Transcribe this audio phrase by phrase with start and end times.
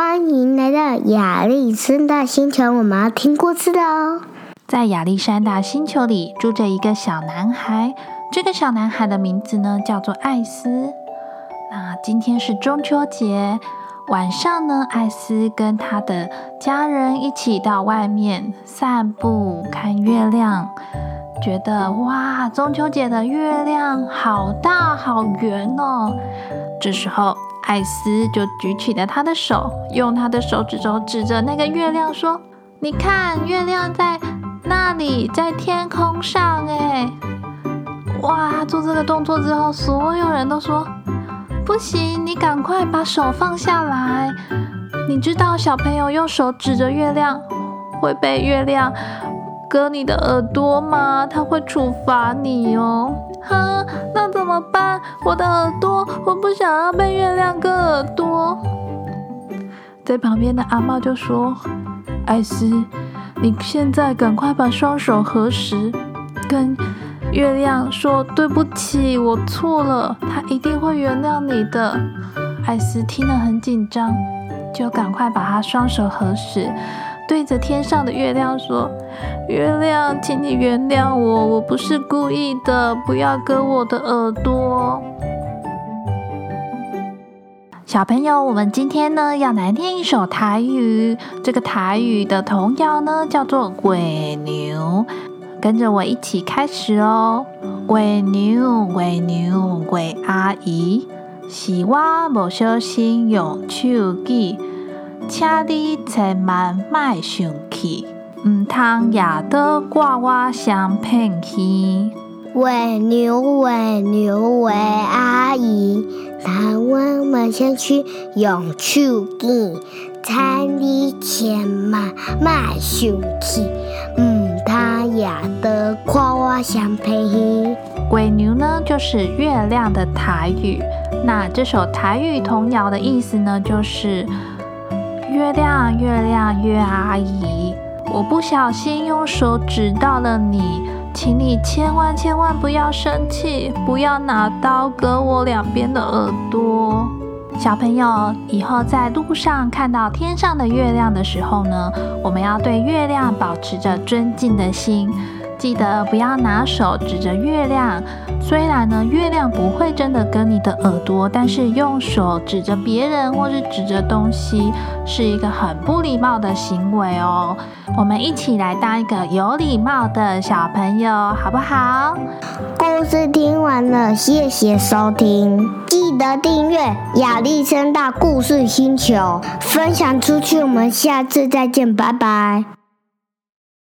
[0.00, 4.20] 欢迎来到亚历山大星球，我们要听故事的哦。
[4.68, 7.92] 在亚历山大星球里住着一个小男孩，
[8.30, 10.70] 这个小男孩的名字呢叫做艾斯。
[11.72, 13.58] 那今天是中秋节
[14.06, 16.30] 晚上呢，艾斯跟他的
[16.60, 20.68] 家人一起到外面散步看月亮，
[21.42, 26.12] 觉得哇，中秋节的月亮好大好圆哦。
[26.80, 27.36] 这时候，
[27.66, 32.40] 艾斯就举起了他的手，用他的手指头指着那个月亮说
[32.80, 34.18] ：“你看，月亮在
[34.64, 37.10] 那里，在天空上。”哎，
[38.22, 38.64] 哇！
[38.66, 40.86] 做这个动作之后，所有人都说。
[41.64, 44.30] 不行，你赶快把手放下来。
[45.08, 47.38] 你知道小朋友用手指着月亮
[48.00, 48.92] 会被月亮
[49.68, 51.26] 割你的耳朵吗？
[51.26, 53.14] 他会处罚你哦。
[53.42, 55.00] 哈，那怎么办？
[55.24, 58.58] 我的耳朵，我不想要被月亮割耳朵。
[60.04, 61.54] 在旁边的阿妈就说
[62.26, 62.64] ：“艾斯，
[63.42, 65.92] 你现在赶快把双手合十，
[66.48, 66.76] 跟。”
[67.30, 70.16] 月亮说：“对不起，我错了。
[70.22, 71.94] 他一定会原谅你的。”
[72.66, 74.14] 艾斯听了很紧张，
[74.74, 76.72] 就赶快把他双手合十，
[77.28, 78.90] 对着天上的月亮说
[79.48, 85.02] ：“月亮，请你原谅我，我不是故意的，不要割我的耳朵。”
[87.84, 95.04] 小朋友，我们今天呢要来念一首台语，这个台语的童谣呢叫做《鬼牛》。
[95.60, 97.44] 跟着我一起开始哦！
[97.86, 101.06] 鬼牛鬼牛鬼阿姨，
[101.50, 101.98] 是我
[102.32, 104.56] 无小心用手机，
[105.28, 108.06] 请你千万莫生气，
[108.46, 112.10] 唔通也得怪我相骗去。
[112.54, 116.04] 喂牛喂牛喂阿姨，
[116.42, 118.02] 但我们先去
[118.36, 119.78] 用手机，
[120.22, 123.66] 请你千万莫生气。
[125.16, 127.12] 雅的夸夸相配，
[128.08, 130.80] 鬼牛呢就是月亮的台语。
[131.24, 134.24] 那这首台语童谣的意思呢，就是
[135.38, 137.72] 月亮月亮月阿姨，
[138.12, 140.82] 我不小心用手指到了你，
[141.14, 147.06] 请你千万千万不要生气，不要拿刀割我两边的耳朵。
[147.56, 155.08] 小朋友，以后在路上看到天上的月亮的时候呢，我们要对月亮保持着尊敬的心，
[155.58, 158.02] 记得不要拿手指着月亮。
[158.40, 164.72] 虽然呢，月亮不会真的跟你的耳朵，但是用手指着别人或是指着东西，
[165.04, 167.54] 是一个很不礼貌的行为哦。
[167.96, 172.16] 我们一起来当一个有礼貌的小朋友，好不好？
[172.78, 176.78] 故事听完了，谢谢收听，记得订阅
[177.16, 180.60] 亚历山大故事星球，分享出去。
[180.60, 182.77] 我们下次再见，拜拜。